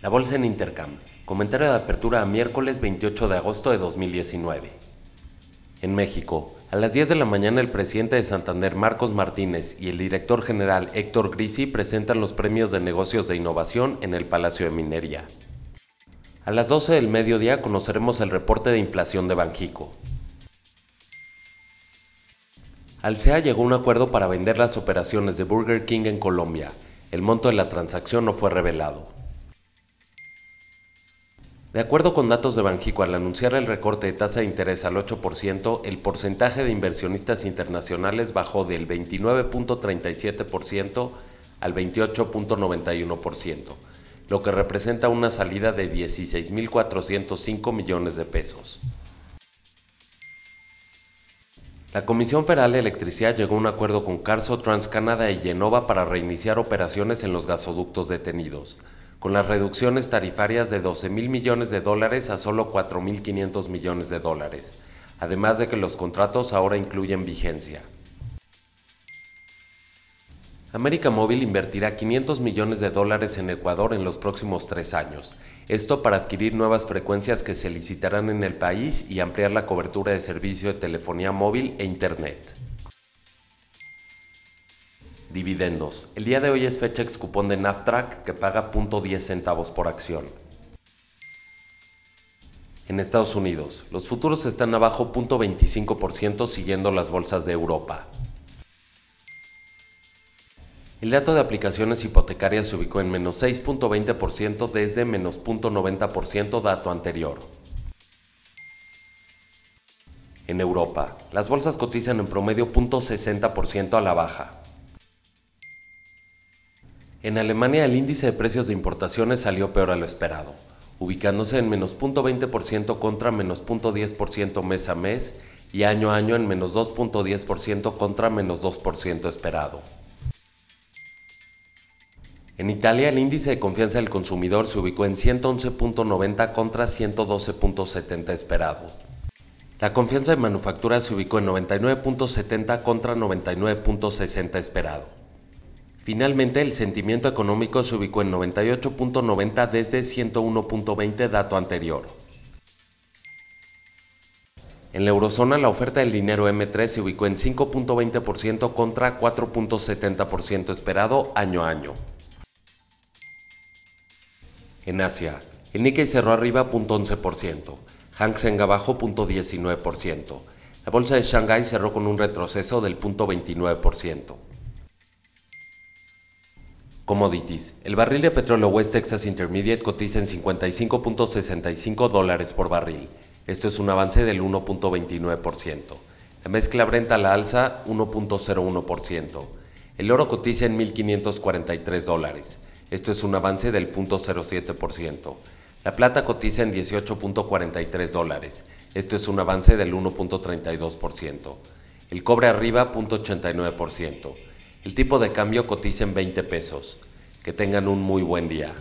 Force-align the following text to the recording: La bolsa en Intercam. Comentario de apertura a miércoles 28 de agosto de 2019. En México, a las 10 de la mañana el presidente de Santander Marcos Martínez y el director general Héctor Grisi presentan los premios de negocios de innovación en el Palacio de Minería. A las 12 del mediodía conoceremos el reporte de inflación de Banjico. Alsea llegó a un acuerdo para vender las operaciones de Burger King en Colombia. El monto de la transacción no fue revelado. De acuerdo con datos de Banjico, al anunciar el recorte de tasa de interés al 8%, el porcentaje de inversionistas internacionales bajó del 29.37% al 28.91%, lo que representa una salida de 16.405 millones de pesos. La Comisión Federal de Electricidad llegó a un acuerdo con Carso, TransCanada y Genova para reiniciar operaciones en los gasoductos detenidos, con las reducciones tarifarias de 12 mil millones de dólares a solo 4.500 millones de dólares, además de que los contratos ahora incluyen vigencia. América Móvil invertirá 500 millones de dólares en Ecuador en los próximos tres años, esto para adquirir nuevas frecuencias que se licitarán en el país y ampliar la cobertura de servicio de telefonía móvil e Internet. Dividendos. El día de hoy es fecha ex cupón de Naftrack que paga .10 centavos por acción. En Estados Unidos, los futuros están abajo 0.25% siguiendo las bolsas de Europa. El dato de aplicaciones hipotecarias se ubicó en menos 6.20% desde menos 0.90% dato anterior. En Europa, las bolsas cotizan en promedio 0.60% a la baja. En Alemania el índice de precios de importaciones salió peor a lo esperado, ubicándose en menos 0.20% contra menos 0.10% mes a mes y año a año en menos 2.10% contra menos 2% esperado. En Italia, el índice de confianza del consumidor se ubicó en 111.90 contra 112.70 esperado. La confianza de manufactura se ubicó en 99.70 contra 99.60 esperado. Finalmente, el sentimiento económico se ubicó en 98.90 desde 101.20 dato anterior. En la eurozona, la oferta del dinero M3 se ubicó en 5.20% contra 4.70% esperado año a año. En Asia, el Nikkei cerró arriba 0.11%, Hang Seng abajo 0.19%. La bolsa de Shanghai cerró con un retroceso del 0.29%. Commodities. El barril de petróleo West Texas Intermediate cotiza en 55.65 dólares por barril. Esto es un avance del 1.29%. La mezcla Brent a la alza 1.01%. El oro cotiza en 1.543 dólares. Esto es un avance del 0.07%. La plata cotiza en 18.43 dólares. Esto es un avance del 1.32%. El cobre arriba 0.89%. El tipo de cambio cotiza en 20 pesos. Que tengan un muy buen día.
La 0.00 0.08
bolsa 0.08 0.36
en 0.36 0.44
Intercam. 0.44 0.90
Comentario 1.24 1.66
de 1.66 1.74
apertura 1.74 2.22
a 2.22 2.24
miércoles 2.24 2.80
28 2.80 3.26
de 3.26 3.36
agosto 3.36 3.72
de 3.72 3.78
2019. 3.78 4.70
En 5.82 5.96
México, 5.96 6.54
a 6.70 6.76
las 6.76 6.92
10 6.92 7.08
de 7.08 7.14
la 7.16 7.24
mañana 7.24 7.60
el 7.60 7.68
presidente 7.68 8.14
de 8.14 8.22
Santander 8.22 8.76
Marcos 8.76 9.12
Martínez 9.12 9.76
y 9.80 9.88
el 9.88 9.98
director 9.98 10.42
general 10.42 10.88
Héctor 10.94 11.32
Grisi 11.34 11.66
presentan 11.66 12.20
los 12.20 12.32
premios 12.32 12.70
de 12.70 12.78
negocios 12.78 13.26
de 13.26 13.34
innovación 13.34 13.98
en 14.00 14.14
el 14.14 14.24
Palacio 14.24 14.66
de 14.66 14.72
Minería. 14.72 15.24
A 16.44 16.52
las 16.52 16.68
12 16.68 16.94
del 16.94 17.08
mediodía 17.08 17.60
conoceremos 17.60 18.20
el 18.20 18.30
reporte 18.30 18.70
de 18.70 18.78
inflación 18.78 19.26
de 19.26 19.34
Banjico. 19.34 19.92
Alsea 23.02 23.40
llegó 23.40 23.62
a 23.62 23.66
un 23.66 23.72
acuerdo 23.72 24.12
para 24.12 24.28
vender 24.28 24.58
las 24.58 24.76
operaciones 24.76 25.36
de 25.36 25.42
Burger 25.42 25.86
King 25.86 26.02
en 26.04 26.20
Colombia. 26.20 26.70
El 27.10 27.22
monto 27.22 27.48
de 27.48 27.54
la 27.54 27.68
transacción 27.68 28.24
no 28.26 28.32
fue 28.32 28.50
revelado. 28.50 29.17
De 31.72 31.80
acuerdo 31.80 32.12
con 32.14 32.28
datos 32.30 32.54
de 32.54 32.62
Banjico, 32.62 33.02
al 33.02 33.14
anunciar 33.14 33.52
el 33.54 33.66
recorte 33.66 34.06
de 34.06 34.14
tasa 34.14 34.40
de 34.40 34.46
interés 34.46 34.86
al 34.86 34.94
8%, 34.94 35.82
el 35.84 35.98
porcentaje 35.98 36.64
de 36.64 36.70
inversionistas 36.70 37.44
internacionales 37.44 38.32
bajó 38.32 38.64
del 38.64 38.88
29.37% 38.88 41.10
al 41.60 41.74
28.91%, 41.74 43.74
lo 44.30 44.42
que 44.42 44.50
representa 44.50 45.10
una 45.10 45.28
salida 45.30 45.72
de 45.72 45.92
16.405 45.92 47.74
millones 47.74 48.16
de 48.16 48.24
pesos. 48.24 48.80
La 51.92 52.06
Comisión 52.06 52.46
Federal 52.46 52.72
de 52.72 52.78
Electricidad 52.78 53.36
llegó 53.36 53.56
a 53.56 53.58
un 53.58 53.66
acuerdo 53.66 54.04
con 54.04 54.16
Carso, 54.18 54.60
TransCanada 54.60 55.30
y 55.30 55.40
Genova 55.40 55.86
para 55.86 56.06
reiniciar 56.06 56.58
operaciones 56.58 57.24
en 57.24 57.34
los 57.34 57.46
gasoductos 57.46 58.08
detenidos, 58.08 58.78
con 59.18 59.32
las 59.32 59.46
reducciones 59.46 60.10
tarifarias 60.10 60.70
de 60.70 60.80
12 60.80 61.08
mil 61.08 61.28
millones 61.28 61.70
de 61.70 61.80
dólares 61.80 62.30
a 62.30 62.38
solo 62.38 62.72
4.500 62.72 63.68
millones 63.68 64.08
de 64.10 64.20
dólares, 64.20 64.74
además 65.18 65.58
de 65.58 65.66
que 65.66 65.76
los 65.76 65.96
contratos 65.96 66.52
ahora 66.52 66.76
incluyen 66.76 67.24
vigencia. 67.24 67.82
América 70.72 71.10
Móvil 71.10 71.42
invertirá 71.42 71.96
500 71.96 72.40
millones 72.40 72.78
de 72.80 72.90
dólares 72.90 73.38
en 73.38 73.50
Ecuador 73.50 73.94
en 73.94 74.04
los 74.04 74.18
próximos 74.18 74.66
tres 74.66 74.94
años, 74.94 75.34
esto 75.66 76.02
para 76.02 76.18
adquirir 76.18 76.54
nuevas 76.54 76.86
frecuencias 76.86 77.42
que 77.42 77.54
se 77.54 77.70
licitarán 77.70 78.30
en 78.30 78.44
el 78.44 78.54
país 78.54 79.06
y 79.08 79.20
ampliar 79.20 79.50
la 79.50 79.66
cobertura 79.66 80.12
de 80.12 80.20
servicio 80.20 80.72
de 80.72 80.78
telefonía 80.78 81.32
móvil 81.32 81.74
e 81.78 81.84
Internet. 81.84 82.67
Dividendos. 85.38 86.08
El 86.16 86.24
día 86.24 86.40
de 86.40 86.50
hoy 86.50 86.66
es 86.66 86.78
fecha 86.80 87.00
ex 87.00 87.16
cupón 87.16 87.46
de 87.46 87.56
Naftrack 87.56 88.24
que 88.24 88.34
paga 88.34 88.72
.10 88.72 89.20
centavos 89.20 89.70
por 89.70 89.86
acción. 89.86 90.24
En 92.88 92.98
Estados 92.98 93.36
Unidos, 93.36 93.86
los 93.92 94.08
futuros 94.08 94.46
están 94.46 94.74
abajo 94.74 95.12
0.25% 95.12 96.48
siguiendo 96.48 96.90
las 96.90 97.10
bolsas 97.10 97.46
de 97.46 97.52
Europa. 97.52 98.08
El 101.00 101.10
dato 101.10 101.32
de 101.34 101.40
aplicaciones 101.40 102.04
hipotecarias 102.04 102.66
se 102.66 102.74
ubicó 102.74 103.00
en 103.00 103.08
menos 103.08 103.40
6.20% 103.40 104.72
desde 104.72 105.04
menos 105.04 105.38
0.90% 105.44 106.60
dato 106.60 106.90
anterior. 106.90 107.38
En 110.48 110.60
Europa, 110.60 111.16
las 111.30 111.48
bolsas 111.48 111.76
cotizan 111.76 112.18
en 112.18 112.26
promedio 112.26 112.72
0.60% 112.72 113.94
a 113.96 114.00
la 114.00 114.14
baja. 114.14 114.58
En 117.20 117.36
Alemania 117.36 117.84
el 117.84 117.96
índice 117.96 118.26
de 118.26 118.32
precios 118.32 118.68
de 118.68 118.72
importaciones 118.72 119.40
salió 119.40 119.72
peor 119.72 119.90
a 119.90 119.96
lo 119.96 120.06
esperado, 120.06 120.54
ubicándose 121.00 121.58
en 121.58 121.68
menos 121.68 121.98
0.20% 121.98 123.00
contra 123.00 123.32
menos 123.32 123.64
0.10% 123.64 124.62
mes 124.62 124.88
a 124.88 124.94
mes 124.94 125.34
y 125.72 125.82
año 125.82 126.12
a 126.12 126.16
año 126.16 126.36
en 126.36 126.46
menos 126.46 126.74
2.10% 126.74 127.96
contra 127.96 128.30
menos 128.30 128.62
2% 128.62 129.28
esperado. 129.28 129.80
En 132.56 132.70
Italia, 132.70 133.08
el 133.08 133.18
índice 133.18 133.50
de 133.50 133.58
confianza 133.58 133.98
del 133.98 134.10
consumidor 134.10 134.68
se 134.68 134.78
ubicó 134.78 135.04
en 135.04 135.16
111.90 135.16 136.52
contra 136.52 136.84
112.70 136.84 138.30
esperado. 138.30 138.86
La 139.80 139.92
confianza 139.92 140.32
de 140.32 140.42
manufactura 140.42 141.00
se 141.00 141.14
ubicó 141.14 141.38
en 141.38 141.46
99.70 141.46 142.82
contra 142.82 143.14
99.60 143.14 144.56
esperado. 144.56 145.17
Finalmente, 146.08 146.62
el 146.62 146.72
sentimiento 146.72 147.28
económico 147.28 147.82
se 147.82 147.94
ubicó 147.94 148.22
en 148.22 148.32
98.90 148.32 149.70
desde 149.70 149.98
101.20 150.00 151.28
dato 151.28 151.54
anterior. 151.54 152.06
En 154.94 155.04
la 155.04 155.10
eurozona, 155.10 155.58
la 155.58 155.68
oferta 155.68 156.00
del 156.00 156.10
dinero 156.10 156.48
M3 156.48 156.86
se 156.86 157.02
ubicó 157.02 157.26
en 157.26 157.36
5.20% 157.36 158.72
contra 158.72 159.20
4.70% 159.20 160.70
esperado 160.70 161.30
año 161.34 161.62
a 161.62 161.68
año. 161.68 161.92
En 164.86 165.02
Asia, 165.02 165.42
el 165.74 165.82
Nikkei 165.82 166.06
cerró 166.06 166.32
arriba 166.32 166.70
0.11%, 166.70 167.76
Hang 168.16 168.38
Seng 168.38 168.58
abajo 168.62 168.96
0.19%. 168.96 170.40
La 170.86 170.90
bolsa 170.90 171.16
de 171.16 171.22
Shanghai 171.22 171.64
cerró 171.64 171.92
con 171.92 172.06
un 172.06 172.16
retroceso 172.16 172.80
del 172.80 172.98
0.29%. 172.98 174.37
Commodities. 177.08 177.76
El 177.84 177.96
barril 177.96 178.20
de 178.20 178.30
petróleo 178.30 178.68
West 178.68 178.92
Texas 178.92 179.24
Intermediate 179.24 179.82
cotiza 179.82 180.18
en 180.18 180.26
55.65 180.26 182.10
dólares 182.10 182.52
por 182.52 182.68
barril. 182.68 183.08
Esto 183.46 183.68
es 183.68 183.78
un 183.78 183.88
avance 183.88 184.26
del 184.26 184.42
1.29%. 184.42 185.78
La 186.44 186.50
mezcla 186.50 186.84
Brent 186.84 187.10
a 187.10 187.16
la 187.16 187.32
alza 187.32 187.82
1.01%. 187.86 189.46
El 189.96 190.10
oro 190.10 190.28
cotiza 190.28 190.66
en 190.66 190.78
1.543 190.78 192.04
dólares. 192.04 192.58
Esto 192.90 193.12
es 193.12 193.24
un 193.24 193.34
avance 193.34 193.72
del 193.72 193.90
0.07%. 193.90 195.34
La 195.84 195.92
plata 195.92 196.26
cotiza 196.26 196.62
en 196.62 196.74
18.43 196.74 198.10
dólares. 198.10 198.64
Esto 198.92 199.16
es 199.16 199.28
un 199.28 199.40
avance 199.40 199.78
del 199.78 199.94
1.32%. 199.94 201.54
El 202.10 202.22
cobre 202.22 202.48
arriba 202.48 202.92
0.89%. 202.92 204.57
El 204.84 204.94
tipo 204.94 205.18
de 205.18 205.32
cambio 205.32 205.66
cotiza 205.66 206.04
en 206.04 206.14
20 206.14 206.42
pesos. 206.44 206.98
Que 207.42 207.52
tengan 207.52 207.88
un 207.88 208.00
muy 208.00 208.22
buen 208.22 208.48
día. 208.48 208.72